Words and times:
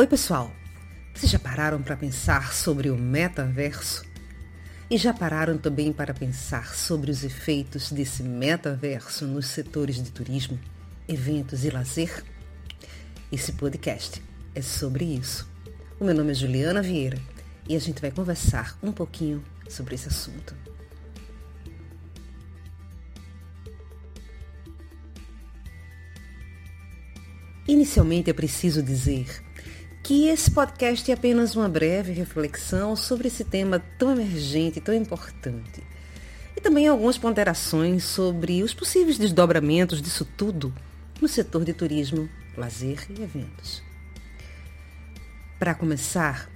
Oi, 0.00 0.06
pessoal! 0.06 0.50
Vocês 1.12 1.30
já 1.30 1.38
pararam 1.38 1.82
para 1.82 1.94
pensar 1.94 2.54
sobre 2.54 2.88
o 2.88 2.96
metaverso? 2.96 4.02
E 4.88 4.96
já 4.96 5.12
pararam 5.12 5.58
também 5.58 5.92
para 5.92 6.14
pensar 6.14 6.74
sobre 6.74 7.10
os 7.10 7.22
efeitos 7.22 7.92
desse 7.92 8.22
metaverso 8.22 9.26
nos 9.26 9.48
setores 9.48 10.02
de 10.02 10.10
turismo, 10.10 10.58
eventos 11.06 11.66
e 11.66 11.70
lazer? 11.70 12.24
Esse 13.30 13.52
podcast 13.52 14.22
é 14.54 14.62
sobre 14.62 15.04
isso. 15.04 15.46
O 16.00 16.04
meu 16.06 16.14
nome 16.14 16.30
é 16.30 16.34
Juliana 16.34 16.80
Vieira 16.80 17.18
e 17.68 17.76
a 17.76 17.78
gente 17.78 18.00
vai 18.00 18.10
conversar 18.10 18.78
um 18.82 18.92
pouquinho 18.92 19.44
sobre 19.68 19.96
esse 19.96 20.08
assunto. 20.08 20.56
Inicialmente 27.68 28.30
é 28.30 28.32
preciso 28.32 28.82
dizer 28.82 29.49
que 30.10 30.26
esse 30.26 30.50
podcast 30.50 31.08
é 31.08 31.14
apenas 31.14 31.54
uma 31.54 31.68
breve 31.68 32.12
reflexão 32.12 32.96
sobre 32.96 33.28
esse 33.28 33.44
tema 33.44 33.80
tão 33.96 34.10
emergente, 34.10 34.80
tão 34.80 34.92
importante. 34.92 35.84
E 36.56 36.60
também 36.60 36.88
algumas 36.88 37.16
ponderações 37.16 38.02
sobre 38.02 38.60
os 38.64 38.74
possíveis 38.74 39.16
desdobramentos 39.16 40.02
disso 40.02 40.24
tudo 40.36 40.74
no 41.22 41.28
setor 41.28 41.64
de 41.64 41.72
turismo, 41.72 42.28
lazer 42.56 43.06
e 43.08 43.22
eventos. 43.22 43.84
Para 45.60 45.76
começar, 45.76 46.50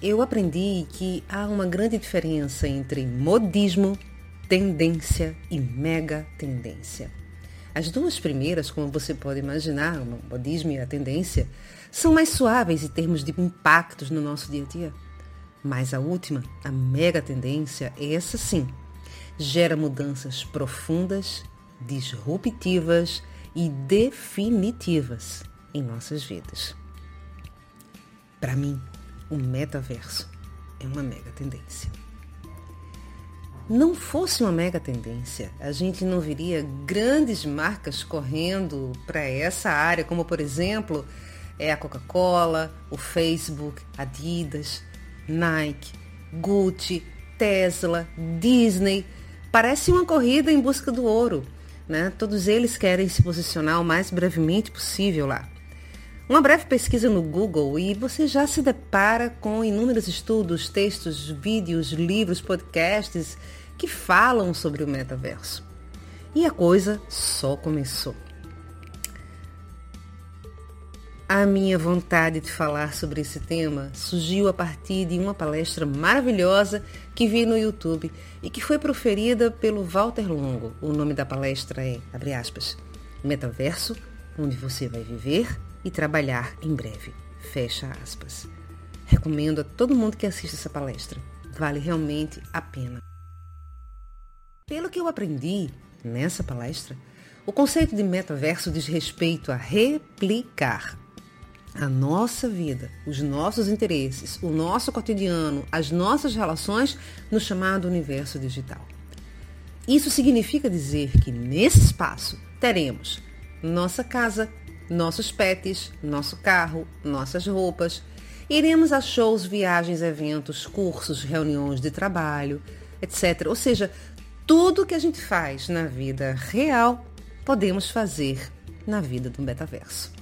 eu 0.00 0.22
aprendi 0.22 0.86
que 0.88 1.22
há 1.28 1.46
uma 1.46 1.66
grande 1.66 1.98
diferença 1.98 2.66
entre 2.66 3.04
modismo, 3.04 3.98
tendência 4.48 5.36
e 5.50 5.60
mega 5.60 6.26
tendência. 6.38 7.10
As 7.74 7.90
duas 7.90 8.18
primeiras, 8.18 8.70
como 8.70 8.88
você 8.88 9.12
pode 9.12 9.40
imaginar, 9.40 10.00
o 10.00 10.18
modismo 10.30 10.72
e 10.72 10.80
a 10.80 10.86
tendência, 10.86 11.46
são 11.90 12.12
mais 12.12 12.30
suaves 12.30 12.82
em 12.82 12.88
termos 12.88 13.24
de 13.24 13.34
impactos 13.38 14.10
no 14.10 14.20
nosso 14.20 14.50
dia 14.50 14.62
a 14.62 14.66
dia. 14.66 14.94
Mas 15.62 15.92
a 15.92 15.98
última, 15.98 16.42
a 16.64 16.70
mega 16.70 17.20
tendência, 17.20 17.92
essa 17.98 18.38
sim, 18.38 18.68
gera 19.36 19.76
mudanças 19.76 20.44
profundas, 20.44 21.44
disruptivas 21.80 23.22
e 23.54 23.68
definitivas 23.68 25.42
em 25.74 25.82
nossas 25.82 26.22
vidas. 26.22 26.76
Para 28.40 28.54
mim, 28.54 28.80
o 29.28 29.36
metaverso 29.36 30.28
é 30.80 30.86
uma 30.86 31.02
mega 31.02 31.30
tendência 31.32 31.90
não 33.68 33.94
fosse 33.94 34.42
uma 34.42 34.50
mega 34.50 34.80
tendência, 34.80 35.50
a 35.60 35.70
gente 35.72 36.02
não 36.02 36.20
veria 36.20 36.66
grandes 36.86 37.44
marcas 37.44 38.02
correndo 38.02 38.92
para 39.06 39.20
essa 39.20 39.70
área, 39.70 40.04
como 40.04 40.24
por 40.24 40.40
exemplo 40.40 41.04
é 41.58 41.72
a 41.72 41.76
Coca-Cola, 41.76 42.72
o 42.90 42.96
Facebook, 42.96 43.82
Adidas, 43.96 44.82
Nike, 45.26 45.92
Gucci, 46.32 47.02
Tesla, 47.36 48.08
Disney. 48.38 49.04
Parece 49.50 49.90
uma 49.90 50.04
corrida 50.04 50.52
em 50.52 50.60
busca 50.60 50.92
do 50.92 51.04
ouro. 51.04 51.44
Né? 51.88 52.12
Todos 52.18 52.48
eles 52.48 52.76
querem 52.76 53.08
se 53.08 53.22
posicionar 53.22 53.80
o 53.80 53.84
mais 53.84 54.10
brevemente 54.10 54.70
possível 54.70 55.26
lá. 55.26 55.48
Uma 56.28 56.42
breve 56.42 56.66
pesquisa 56.66 57.08
no 57.08 57.22
Google 57.22 57.78
e 57.78 57.94
você 57.94 58.26
já 58.26 58.46
se 58.46 58.60
depara 58.60 59.30
com 59.40 59.64
inúmeros 59.64 60.06
estudos, 60.06 60.68
textos, 60.68 61.30
vídeos, 61.30 61.90
livros, 61.92 62.42
podcasts 62.42 63.38
que 63.78 63.88
falam 63.88 64.52
sobre 64.52 64.84
o 64.84 64.86
metaverso. 64.86 65.64
E 66.34 66.44
a 66.44 66.50
coisa 66.50 67.00
só 67.08 67.56
começou. 67.56 68.14
A 71.30 71.44
minha 71.44 71.76
vontade 71.76 72.40
de 72.40 72.50
falar 72.50 72.94
sobre 72.94 73.20
esse 73.20 73.38
tema 73.38 73.90
surgiu 73.92 74.48
a 74.48 74.54
partir 74.54 75.04
de 75.04 75.18
uma 75.18 75.34
palestra 75.34 75.84
maravilhosa 75.84 76.82
que 77.14 77.28
vi 77.28 77.44
no 77.44 77.54
YouTube 77.54 78.10
e 78.42 78.48
que 78.48 78.62
foi 78.62 78.78
proferida 78.78 79.50
pelo 79.50 79.84
Walter 79.84 80.26
Longo. 80.26 80.72
O 80.80 80.90
nome 80.90 81.12
da 81.12 81.26
palestra 81.26 81.86
é, 81.86 82.00
abre 82.14 82.32
aspas, 82.32 82.78
Metaverso, 83.22 83.94
onde 84.38 84.56
você 84.56 84.88
vai 84.88 85.02
viver 85.02 85.60
e 85.84 85.90
trabalhar 85.90 86.56
em 86.62 86.74
breve. 86.74 87.12
Fecha 87.52 87.92
aspas. 88.02 88.48
Recomendo 89.04 89.60
a 89.60 89.64
todo 89.64 89.94
mundo 89.94 90.16
que 90.16 90.26
assista 90.26 90.56
essa 90.56 90.70
palestra. 90.70 91.20
Vale 91.58 91.78
realmente 91.78 92.42
a 92.54 92.62
pena. 92.62 93.02
Pelo 94.66 94.88
que 94.88 94.98
eu 94.98 95.06
aprendi 95.06 95.68
nessa 96.02 96.42
palestra, 96.42 96.96
o 97.44 97.52
conceito 97.52 97.94
de 97.94 98.02
metaverso 98.02 98.70
diz 98.70 98.86
respeito 98.86 99.52
a 99.52 99.56
replicar 99.56 100.96
a 101.74 101.88
nossa 101.88 102.48
vida, 102.48 102.90
os 103.06 103.20
nossos 103.20 103.68
interesses, 103.68 104.38
o 104.42 104.48
nosso 104.48 104.90
cotidiano, 104.90 105.64
as 105.70 105.90
nossas 105.90 106.34
relações 106.34 106.98
no 107.30 107.38
chamado 107.38 107.86
universo 107.86 108.38
digital. 108.38 108.84
Isso 109.86 110.10
significa 110.10 110.68
dizer 110.68 111.12
que 111.22 111.32
nesse 111.32 111.78
espaço 111.78 112.38
teremos 112.60 113.22
nossa 113.62 114.04
casa, 114.04 114.48
nossos 114.90 115.32
pets, 115.32 115.92
nosso 116.02 116.36
carro, 116.36 116.86
nossas 117.04 117.46
roupas. 117.46 118.02
Iremos 118.50 118.92
a 118.92 119.00
shows, 119.00 119.44
viagens, 119.44 120.02
eventos, 120.02 120.66
cursos, 120.66 121.22
reuniões 121.22 121.80
de 121.80 121.90
trabalho, 121.90 122.62
etc. 123.00 123.46
Ou 123.46 123.54
seja, 123.54 123.90
tudo 124.46 124.86
que 124.86 124.94
a 124.94 124.98
gente 124.98 125.20
faz 125.20 125.68
na 125.68 125.84
vida 125.84 126.34
real, 126.34 127.04
podemos 127.44 127.90
fazer 127.90 128.50
na 128.86 129.00
vida 129.00 129.28
do 129.28 129.42
metaverso. 129.42 130.17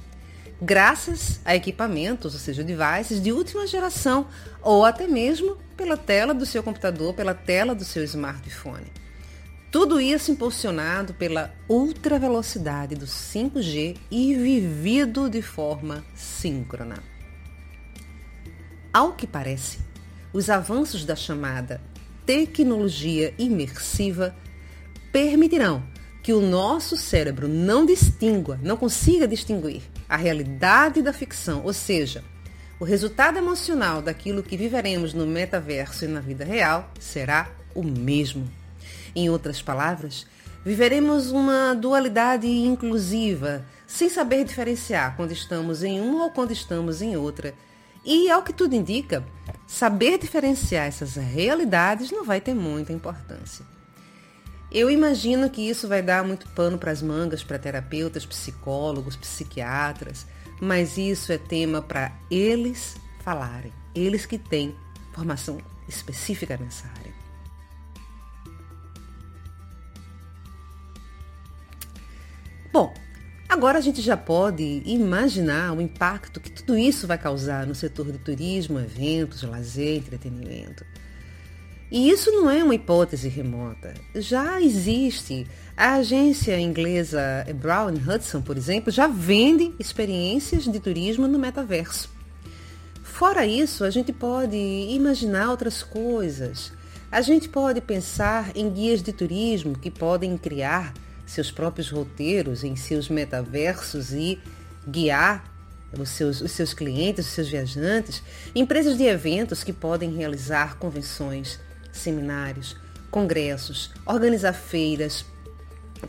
Graças 0.60 1.38
a 1.44 1.54
equipamentos, 1.54 2.32
ou 2.32 2.40
seja, 2.40 2.64
devices 2.64 3.20
de 3.20 3.30
última 3.30 3.66
geração, 3.66 4.26
ou 4.62 4.84
até 4.84 5.06
mesmo 5.06 5.58
pela 5.76 5.96
tela 5.96 6.32
do 6.32 6.46
seu 6.46 6.62
computador, 6.62 7.12
pela 7.12 7.34
tela 7.34 7.74
do 7.74 7.84
seu 7.84 8.02
smartphone. 8.04 8.90
Tudo 9.70 10.00
isso 10.00 10.30
impulsionado 10.30 11.12
pela 11.12 11.52
ultra 11.68 12.18
velocidade 12.18 12.94
do 12.94 13.04
5G 13.04 13.98
e 14.10 14.34
vivido 14.34 15.28
de 15.28 15.42
forma 15.42 16.02
síncrona. 16.14 17.02
Ao 18.90 19.12
que 19.12 19.26
parece, 19.26 19.80
os 20.32 20.48
avanços 20.48 21.04
da 21.04 21.14
chamada 21.14 21.82
tecnologia 22.24 23.34
imersiva 23.38 24.34
permitirão 25.12 25.82
que 26.26 26.32
o 26.32 26.40
nosso 26.40 26.96
cérebro 26.96 27.46
não 27.46 27.86
distingua, 27.86 28.58
não 28.60 28.76
consiga 28.76 29.28
distinguir 29.28 29.82
a 30.08 30.16
realidade 30.16 31.00
da 31.00 31.12
ficção, 31.12 31.62
ou 31.62 31.72
seja, 31.72 32.24
o 32.80 32.84
resultado 32.84 33.38
emocional 33.38 34.02
daquilo 34.02 34.42
que 34.42 34.56
viveremos 34.56 35.14
no 35.14 35.24
metaverso 35.24 36.04
e 36.04 36.08
na 36.08 36.18
vida 36.18 36.44
real 36.44 36.90
será 36.98 37.48
o 37.76 37.84
mesmo. 37.84 38.50
Em 39.14 39.30
outras 39.30 39.62
palavras, 39.62 40.26
viveremos 40.64 41.30
uma 41.30 41.74
dualidade 41.74 42.48
inclusiva, 42.48 43.64
sem 43.86 44.08
saber 44.08 44.42
diferenciar 44.42 45.14
quando 45.14 45.30
estamos 45.30 45.84
em 45.84 46.00
uma 46.00 46.24
ou 46.24 46.30
quando 46.32 46.50
estamos 46.50 47.00
em 47.00 47.16
outra. 47.16 47.54
E, 48.04 48.28
ao 48.32 48.42
que 48.42 48.52
tudo 48.52 48.74
indica, 48.74 49.24
saber 49.64 50.18
diferenciar 50.18 50.88
essas 50.88 51.14
realidades 51.14 52.10
não 52.10 52.24
vai 52.24 52.40
ter 52.40 52.52
muita 52.52 52.92
importância. 52.92 53.75
Eu 54.70 54.90
imagino 54.90 55.48
que 55.48 55.68
isso 55.68 55.86
vai 55.86 56.02
dar 56.02 56.24
muito 56.24 56.48
pano 56.50 56.76
para 56.78 56.90
as 56.90 57.00
mangas 57.00 57.44
para 57.44 57.58
terapeutas, 57.58 58.26
psicólogos, 58.26 59.16
psiquiatras, 59.16 60.26
mas 60.60 60.98
isso 60.98 61.32
é 61.32 61.38
tema 61.38 61.80
para 61.80 62.12
eles 62.30 62.96
falarem, 63.20 63.72
eles 63.94 64.26
que 64.26 64.38
têm 64.38 64.74
formação 65.12 65.58
específica 65.88 66.56
nessa 66.56 66.86
área. 66.88 67.14
Bom, 72.72 72.92
Agora 73.48 73.78
a 73.78 73.80
gente 73.80 74.02
já 74.02 74.16
pode 74.16 74.82
imaginar 74.84 75.72
o 75.72 75.80
impacto 75.80 76.40
que 76.40 76.50
tudo 76.50 76.76
isso 76.76 77.06
vai 77.06 77.16
causar 77.16 77.66
no 77.66 77.74
setor 77.74 78.10
de 78.10 78.18
turismo, 78.18 78.78
eventos, 78.78 79.42
lazer, 79.44 79.96
entretenimento. 79.96 80.84
E 81.90 82.10
isso 82.10 82.32
não 82.32 82.50
é 82.50 82.64
uma 82.64 82.74
hipótese 82.74 83.28
remota. 83.28 83.94
Já 84.14 84.60
existe. 84.60 85.46
A 85.76 85.94
agência 85.94 86.58
inglesa 86.58 87.46
Brown 87.54 87.94
Hudson, 87.94 88.40
por 88.42 88.56
exemplo, 88.56 88.90
já 88.90 89.06
vende 89.06 89.74
experiências 89.78 90.64
de 90.64 90.80
turismo 90.80 91.28
no 91.28 91.38
metaverso. 91.38 92.10
Fora 93.02 93.46
isso, 93.46 93.84
a 93.84 93.90
gente 93.90 94.12
pode 94.12 94.56
imaginar 94.56 95.50
outras 95.50 95.82
coisas. 95.82 96.72
A 97.10 97.20
gente 97.20 97.48
pode 97.48 97.80
pensar 97.80 98.50
em 98.54 98.68
guias 98.68 99.02
de 99.02 99.12
turismo 99.12 99.78
que 99.78 99.90
podem 99.90 100.36
criar 100.36 100.92
seus 101.24 101.50
próprios 101.50 101.90
roteiros 101.90 102.64
em 102.64 102.76
seus 102.76 103.08
metaversos 103.08 104.12
e 104.12 104.38
guiar 104.86 105.52
os 105.98 106.10
seus, 106.10 106.40
os 106.40 106.52
seus 106.52 106.74
clientes, 106.74 107.26
os 107.26 107.32
seus 107.32 107.48
viajantes, 107.48 108.22
empresas 108.54 108.96
de 108.96 109.04
eventos 109.04 109.64
que 109.64 109.72
podem 109.72 110.14
realizar 110.14 110.76
convenções, 110.76 111.58
seminários, 111.96 112.76
congressos, 113.10 113.90
organizar 114.04 114.52
feiras, 114.52 115.24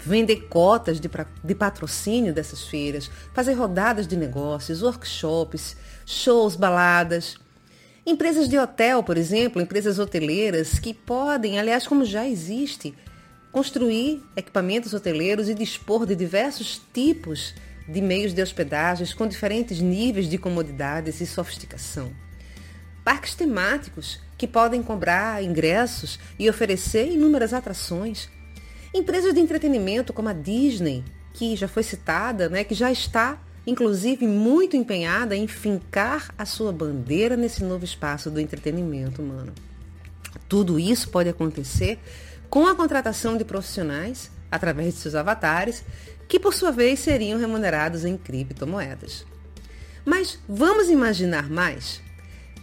vender 0.03 0.47
cotas 0.49 0.99
de, 0.99 1.09
de 1.43 1.55
patrocínio 1.55 2.33
dessas 2.33 2.63
feiras, 2.63 3.09
fazer 3.33 3.53
rodadas 3.53 4.07
de 4.07 4.15
negócios, 4.15 4.81
workshops, 4.81 5.77
shows, 6.05 6.55
baladas. 6.55 7.37
Empresas 8.05 8.47
de 8.47 8.57
hotel, 8.57 9.03
por 9.03 9.17
exemplo, 9.17 9.61
empresas 9.61 9.99
hoteleiras 9.99 10.79
que 10.79 10.93
podem, 10.93 11.59
aliás, 11.59 11.85
como 11.85 12.05
já 12.05 12.27
existe, 12.27 12.93
construir 13.51 14.23
equipamentos 14.35 14.93
hoteleiros 14.93 15.49
e 15.49 15.53
dispor 15.53 16.05
de 16.05 16.15
diversos 16.15 16.81
tipos 16.93 17.53
de 17.87 18.01
meios 18.01 18.33
de 18.33 18.41
hospedagens 18.41 19.13
com 19.13 19.27
diferentes 19.27 19.79
níveis 19.79 20.29
de 20.29 20.37
comodidades 20.37 21.21
e 21.21 21.25
sofisticação. 21.25 22.26
Parques 23.07 23.35
temáticos 23.35 24.19
que 24.37 24.45
podem 24.45 24.83
cobrar 24.83 25.41
ingressos 25.41 26.19
e 26.37 26.49
oferecer 26.49 27.09
inúmeras 27.09 27.53
atrações. 27.53 28.27
Empresas 28.93 29.33
de 29.33 29.39
entretenimento 29.39 30.11
como 30.11 30.27
a 30.27 30.33
Disney, 30.33 31.05
que 31.33 31.55
já 31.55 31.69
foi 31.69 31.83
citada, 31.83 32.49
né, 32.49 32.65
que 32.65 32.75
já 32.75 32.91
está 32.91 33.41
inclusive 33.65 34.27
muito 34.27 34.75
empenhada 34.75 35.37
em 35.37 35.47
fincar 35.47 36.33
a 36.37 36.43
sua 36.45 36.73
bandeira 36.73 37.37
nesse 37.37 37.63
novo 37.63 37.85
espaço 37.85 38.29
do 38.29 38.41
entretenimento 38.41 39.21
humano. 39.21 39.53
Tudo 40.49 40.77
isso 40.77 41.07
pode 41.07 41.29
acontecer 41.29 41.99
com 42.49 42.67
a 42.67 42.75
contratação 42.75 43.37
de 43.37 43.45
profissionais 43.45 44.29
através 44.51 44.95
de 44.95 44.99
seus 44.99 45.15
avatares, 45.15 45.81
que 46.27 46.37
por 46.37 46.53
sua 46.53 46.73
vez 46.73 46.99
seriam 46.99 47.39
remunerados 47.39 48.03
em 48.03 48.17
criptomoedas. 48.17 49.25
Mas 50.03 50.37
vamos 50.45 50.89
imaginar 50.89 51.49
mais? 51.49 52.05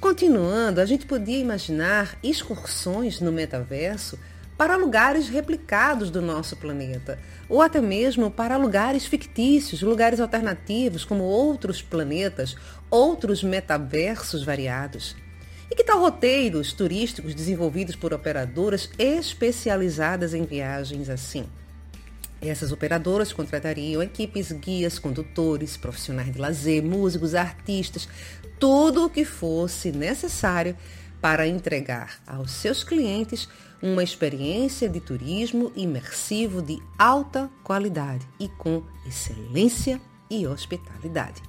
Continuando, 0.05 0.83
a 0.83 0.85
gente 0.85 1.07
podia 1.07 1.39
imaginar 1.39 2.19
excursões 2.23 3.23
no 3.23 3.33
metaverso 3.33 4.19
para 4.55 4.77
lugares 4.77 5.31
replicados 5.31 6.11
do 6.11 6.21
nosso 6.21 6.57
planeta, 6.57 7.19
ou 7.49 7.63
até 7.63 7.81
mesmo 7.81 8.31
para 8.31 8.59
lugares 8.59 9.07
fictícios, 9.07 9.81
lugares 9.81 10.21
alternativos, 10.21 11.07
como 11.07 11.25
outros 11.25 11.81
planetas, 11.81 12.55
outros 12.91 13.43
metaversos 13.43 14.45
variados. 14.45 15.17
E 15.71 15.75
que 15.75 15.83
tal 15.83 16.01
roteiros 16.01 16.75
turísticos 16.75 17.35
desenvolvidos 17.35 17.97
por 17.97 18.13
operadoras 18.13 18.91
especializadas 18.99 20.35
em 20.35 20.45
viagens 20.45 21.09
assim? 21.09 21.47
Essas 22.49 22.73
operadoras 22.73 23.33
contratariam 23.33 24.03
equipes, 24.03 24.53
guias, 24.53 24.99
condutores, 24.99 25.77
profissionais 25.77 26.33
de 26.33 26.39
lazer, 26.39 26.83
músicos, 26.83 27.35
artistas, 27.35 28.09
tudo 28.59 29.07
o 29.07 29.11
que 29.11 29.25
fosse 29.25 29.91
necessário 29.91 30.77
para 31.21 31.47
entregar 31.47 32.21
aos 32.27 32.51
seus 32.51 32.85
clientes 32.85 33.49
uma 33.81 34.03
experiência 34.03 34.89
de 34.89 35.01
turismo 35.01 35.73
imersivo 35.75 36.61
de 36.61 36.83
alta 36.99 37.51
qualidade 37.63 38.27
e 38.39 38.49
com 38.49 38.83
excelência 39.07 40.01
e 40.31 40.47
hospitalidade. 40.47 41.43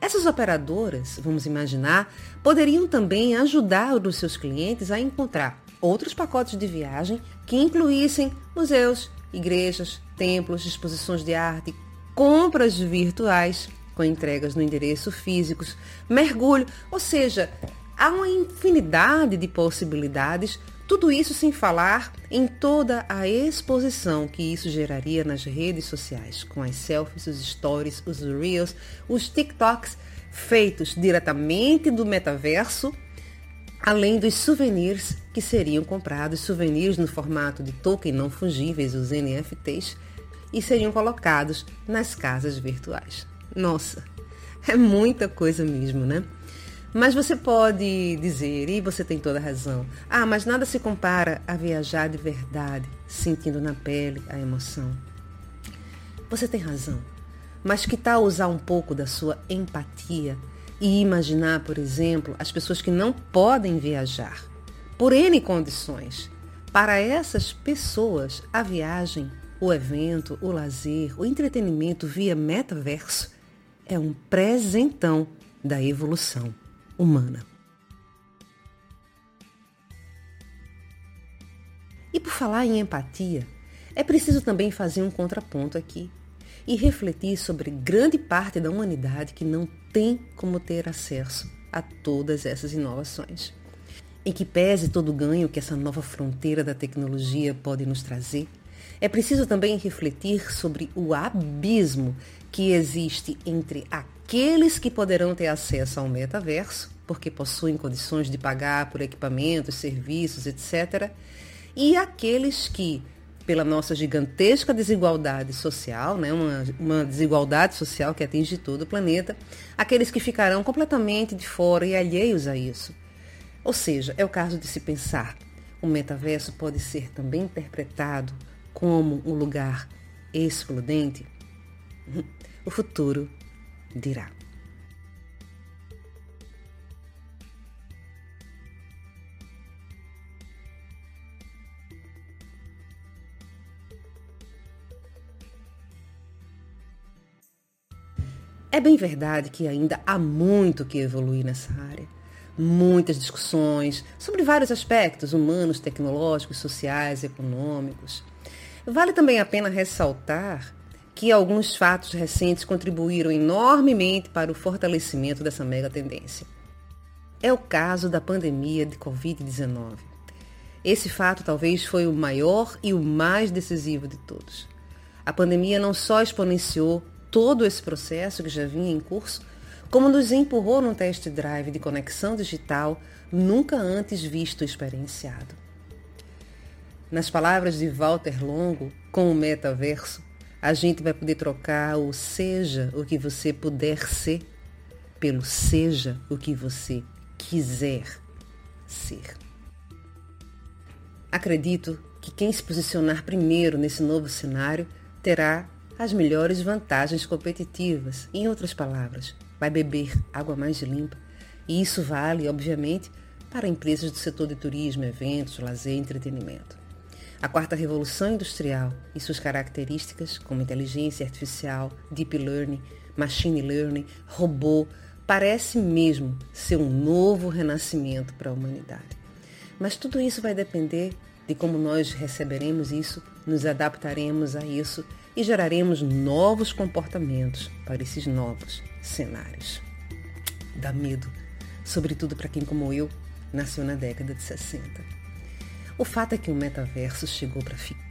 Essas 0.00 0.26
operadoras, 0.26 1.18
vamos 1.22 1.46
imaginar, 1.46 2.12
poderiam 2.42 2.86
também 2.86 3.36
ajudar 3.36 3.94
os 3.94 4.16
seus 4.16 4.36
clientes 4.36 4.90
a 4.90 5.00
encontrar 5.00 5.62
outros 5.80 6.14
pacotes 6.14 6.58
de 6.58 6.66
viagem 6.66 7.20
que 7.46 7.56
incluíssem 7.56 8.32
museus, 8.54 9.10
igrejas, 9.32 10.00
templos, 10.16 10.64
exposições 10.66 11.24
de 11.24 11.34
arte, 11.34 11.74
compras 12.14 12.78
virtuais 12.78 13.68
com 13.94 14.04
entregas 14.04 14.54
no 14.54 14.62
endereço 14.62 15.10
físicos, 15.10 15.76
mergulho, 16.08 16.66
ou 16.90 17.00
seja, 17.00 17.50
há 17.96 18.08
uma 18.08 18.28
infinidade 18.28 19.36
de 19.36 19.48
possibilidades 19.48 20.58
tudo 20.88 21.12
isso 21.12 21.34
sem 21.34 21.52
falar 21.52 22.14
em 22.30 22.46
toda 22.46 23.04
a 23.10 23.28
exposição 23.28 24.26
que 24.26 24.42
isso 24.42 24.70
geraria 24.70 25.22
nas 25.22 25.44
redes 25.44 25.84
sociais, 25.84 26.42
com 26.42 26.62
as 26.62 26.76
selfies, 26.76 27.26
os 27.26 27.46
stories, 27.46 28.02
os 28.06 28.20
reels, 28.20 28.74
os 29.06 29.28
TikToks 29.28 29.98
feitos 30.30 30.94
diretamente 30.94 31.90
do 31.90 32.06
metaverso, 32.06 32.90
além 33.80 34.18
dos 34.18 34.34
souvenirs 34.34 35.16
que 35.32 35.40
seriam 35.40 35.84
comprados, 35.84 36.40
souvenirs 36.40 36.98
no 36.98 37.06
formato 37.06 37.62
de 37.62 37.72
token 37.72 38.12
não 38.12 38.30
fungíveis, 38.30 38.94
os 38.94 39.10
NFTs, 39.10 39.96
e 40.52 40.62
seriam 40.62 40.92
colocados 40.92 41.66
nas 41.86 42.14
casas 42.14 42.58
virtuais. 42.58 43.26
Nossa, 43.54 44.04
é 44.66 44.76
muita 44.76 45.28
coisa 45.28 45.64
mesmo, 45.64 46.04
né? 46.04 46.24
Mas 46.92 47.14
você 47.14 47.36
pode 47.36 48.16
dizer, 48.16 48.68
e 48.68 48.80
você 48.80 49.04
tem 49.04 49.18
toda 49.18 49.38
a 49.38 49.42
razão, 49.42 49.86
ah, 50.08 50.24
mas 50.24 50.46
nada 50.46 50.64
se 50.64 50.78
compara 50.78 51.42
a 51.46 51.54
viajar 51.54 52.08
de 52.08 52.16
verdade, 52.16 52.88
sentindo 53.06 53.60
na 53.60 53.74
pele 53.74 54.22
a 54.28 54.38
emoção. 54.38 54.90
Você 56.30 56.48
tem 56.48 56.60
razão, 56.60 56.98
mas 57.62 57.84
que 57.84 57.96
tal 57.96 58.24
usar 58.24 58.48
um 58.48 58.58
pouco 58.58 58.94
da 58.94 59.06
sua 59.06 59.38
empatia 59.50 60.36
e 60.80 61.00
imaginar, 61.00 61.60
por 61.60 61.78
exemplo, 61.78 62.34
as 62.38 62.52
pessoas 62.52 62.80
que 62.80 62.90
não 62.90 63.12
podem 63.12 63.78
viajar, 63.78 64.44
por 64.96 65.12
N 65.12 65.40
condições? 65.40 66.30
Para 66.72 66.98
essas 66.98 67.52
pessoas, 67.52 68.42
a 68.52 68.62
viagem, 68.62 69.30
o 69.60 69.72
evento, 69.72 70.38
o 70.40 70.52
lazer, 70.52 71.18
o 71.18 71.24
entretenimento 71.24 72.06
via 72.06 72.34
metaverso 72.34 73.30
é 73.86 73.98
um 73.98 74.12
presentão 74.12 75.26
da 75.64 75.82
evolução 75.82 76.54
humana. 76.96 77.44
E 82.12 82.20
por 82.20 82.32
falar 82.32 82.66
em 82.66 82.78
empatia, 82.78 83.46
é 83.94 84.04
preciso 84.04 84.40
também 84.40 84.70
fazer 84.70 85.02
um 85.02 85.10
contraponto 85.10 85.76
aqui 85.76 86.10
e 86.66 86.76
refletir 86.76 87.36
sobre 87.36 87.70
grande 87.70 88.18
parte 88.18 88.60
da 88.60 88.70
humanidade 88.70 89.32
que 89.34 89.44
não 89.44 89.68
tem 89.92 90.20
como 90.36 90.60
ter 90.60 90.88
acesso 90.88 91.50
a 91.72 91.82
todas 91.82 92.46
essas 92.46 92.72
inovações. 92.72 93.52
Em 94.24 94.32
que 94.32 94.44
pese 94.44 94.88
todo 94.88 95.10
o 95.10 95.14
ganho 95.14 95.48
que 95.48 95.58
essa 95.58 95.76
nova 95.76 96.02
fronteira 96.02 96.62
da 96.62 96.74
tecnologia 96.74 97.54
pode 97.54 97.86
nos 97.86 98.02
trazer, 98.02 98.46
é 99.00 99.08
preciso 99.08 99.46
também 99.46 99.76
refletir 99.78 100.52
sobre 100.52 100.90
o 100.94 101.14
abismo 101.14 102.16
que 102.50 102.72
existe 102.72 103.38
entre 103.46 103.86
aqueles 103.90 104.78
que 104.78 104.90
poderão 104.90 105.34
ter 105.34 105.46
acesso 105.46 106.00
ao 106.00 106.08
metaverso, 106.08 106.90
porque 107.06 107.30
possuem 107.30 107.76
condições 107.76 108.28
de 108.30 108.36
pagar 108.36 108.90
por 108.90 109.00
equipamentos, 109.00 109.76
serviços, 109.76 110.46
etc., 110.46 111.10
e 111.76 111.96
aqueles 111.96 112.66
que, 112.66 113.02
pela 113.48 113.64
nossa 113.64 113.94
gigantesca 113.94 114.74
desigualdade 114.74 115.54
social, 115.54 116.18
né, 116.18 116.30
uma, 116.30 116.64
uma 116.78 117.02
desigualdade 117.02 117.76
social 117.76 118.14
que 118.14 118.22
atinge 118.22 118.58
todo 118.58 118.82
o 118.82 118.86
planeta, 118.86 119.34
aqueles 119.74 120.10
que 120.10 120.20
ficarão 120.20 120.62
completamente 120.62 121.34
de 121.34 121.48
fora 121.48 121.86
e 121.86 121.96
alheios 121.96 122.46
a 122.46 122.54
isso. 122.54 122.94
Ou 123.64 123.72
seja, 123.72 124.14
é 124.18 124.24
o 124.24 124.28
caso 124.28 124.58
de 124.58 124.66
se 124.66 124.80
pensar, 124.80 125.34
o 125.80 125.86
metaverso 125.86 126.52
pode 126.52 126.78
ser 126.78 127.10
também 127.10 127.40
interpretado 127.44 128.34
como 128.74 129.22
um 129.24 129.32
lugar 129.32 129.88
excludente? 130.32 131.26
O 132.66 132.70
futuro 132.70 133.30
dirá. 133.96 134.37
É 148.70 148.80
bem 148.80 148.96
verdade 148.96 149.48
que 149.48 149.66
ainda 149.66 149.98
há 150.06 150.18
muito 150.18 150.84
que 150.84 150.98
evoluir 150.98 151.44
nessa 151.44 151.72
área. 151.90 152.06
Muitas 152.56 153.18
discussões 153.18 154.04
sobre 154.18 154.42
vários 154.42 154.70
aspectos 154.70 155.32
humanos, 155.32 155.80
tecnológicos, 155.80 156.58
sociais, 156.58 157.24
econômicos. 157.24 158.22
Vale 158.86 159.12
também 159.12 159.40
a 159.40 159.46
pena 159.46 159.70
ressaltar 159.70 160.74
que 161.14 161.32
alguns 161.32 161.74
fatos 161.74 162.12
recentes 162.12 162.64
contribuíram 162.64 163.30
enormemente 163.30 164.28
para 164.28 164.52
o 164.52 164.54
fortalecimento 164.54 165.42
dessa 165.42 165.64
mega 165.64 165.88
tendência. 165.88 166.46
É 167.42 167.52
o 167.52 167.58
caso 167.58 168.08
da 168.08 168.20
pandemia 168.20 168.84
de 168.84 168.96
Covid-19. 168.96 169.96
Esse 170.84 171.08
fato 171.08 171.42
talvez 171.42 171.84
foi 171.84 172.06
o 172.06 172.12
maior 172.12 172.78
e 172.82 172.92
o 172.92 173.02
mais 173.02 173.50
decisivo 173.50 174.06
de 174.06 174.16
todos. 174.18 174.68
A 175.24 175.32
pandemia 175.32 175.78
não 175.78 175.94
só 175.94 176.22
exponenciou 176.22 177.02
todo 177.30 177.64
esse 177.64 177.82
processo 177.82 178.42
que 178.42 178.48
já 178.48 178.66
vinha 178.66 178.92
em 178.92 179.00
curso, 179.00 179.42
como 179.90 180.08
nos 180.08 180.32
empurrou 180.32 180.80
num 180.80 180.94
test 180.94 181.28
drive 181.28 181.70
de 181.70 181.78
conexão 181.78 182.36
digital 182.36 183.00
nunca 183.32 183.76
antes 183.76 184.22
visto 184.22 184.62
e 184.62 184.64
experienciado. 184.64 185.54
Nas 187.10 187.30
palavras 187.30 187.78
de 187.78 187.88
Walter 187.88 188.44
Longo, 188.44 188.92
com 189.10 189.30
o 189.30 189.34
metaverso, 189.34 190.22
a 190.60 190.74
gente 190.74 191.02
vai 191.02 191.14
poder 191.14 191.36
trocar 191.36 191.96
o 191.96 192.12
seja 192.12 192.90
o 192.94 193.04
que 193.04 193.16
você 193.16 193.52
puder 193.52 194.06
ser 194.06 194.42
pelo 195.18 195.44
seja 195.44 196.20
o 196.28 196.36
que 196.36 196.54
você 196.54 197.02
quiser 197.38 198.04
ser. 198.86 199.36
Acredito 201.30 201.98
que 202.20 202.30
quem 202.30 202.52
se 202.52 202.62
posicionar 202.62 203.24
primeiro 203.24 203.78
nesse 203.78 204.02
novo 204.02 204.28
cenário 204.28 204.86
terá 205.22 205.68
as 205.98 206.12
melhores 206.12 206.62
vantagens 206.62 207.26
competitivas. 207.26 208.28
Em 208.32 208.46
outras 208.46 208.72
palavras, 208.72 209.34
vai 209.58 209.68
beber 209.68 210.12
água 210.32 210.54
mais 210.54 210.80
limpa. 210.82 211.16
E 211.66 211.82
isso 211.82 212.02
vale, 212.02 212.48
obviamente, 212.48 213.10
para 213.50 213.66
empresas 213.66 214.10
do 214.10 214.16
setor 214.16 214.46
de 214.46 214.54
turismo, 214.54 215.04
eventos, 215.04 215.58
lazer 215.58 215.94
e 215.94 215.98
entretenimento. 215.98 216.78
A 217.42 217.48
quarta 217.48 217.76
revolução 217.76 218.34
industrial 218.34 218.92
e 219.14 219.20
suas 219.20 219.38
características, 219.38 220.38
como 220.38 220.62
inteligência 220.62 221.26
artificial, 221.26 221.90
deep 222.10 222.36
learning, 222.36 222.82
machine 223.16 223.62
learning, 223.62 224.06
robô, 224.26 224.86
parece 225.26 225.78
mesmo 225.78 226.38
ser 226.52 226.76
um 226.76 226.88
novo 226.88 227.48
renascimento 227.48 228.34
para 228.34 228.50
a 228.50 228.52
humanidade. 228.52 229.16
Mas 229.78 229.96
tudo 229.96 230.20
isso 230.20 230.40
vai 230.40 230.54
depender 230.54 231.12
de 231.46 231.54
como 231.54 231.78
nós 231.78 232.12
receberemos 232.12 232.92
isso, 232.92 233.22
nos 233.46 233.64
adaptaremos 233.64 234.56
a 234.56 234.64
isso 234.64 235.04
e 235.38 235.44
geraremos 235.44 236.02
novos 236.02 236.72
comportamentos 236.72 237.70
para 237.86 238.02
esses 238.02 238.26
novos 238.26 238.82
cenários. 239.00 239.80
Dá 240.74 240.92
medo, 240.92 241.30
sobretudo 241.84 242.34
para 242.34 242.48
quem, 242.48 242.64
como 242.64 242.92
eu, 242.92 243.08
nasceu 243.52 243.84
na 243.84 243.94
década 243.94 244.34
de 244.34 244.42
60. 244.42 244.82
O 245.96 246.04
fato 246.04 246.32
é 246.32 246.38
que 246.38 246.50
o 246.50 246.54
metaverso 246.56 247.24
chegou 247.24 247.62
para 247.62 247.76
ficar. 247.76 248.02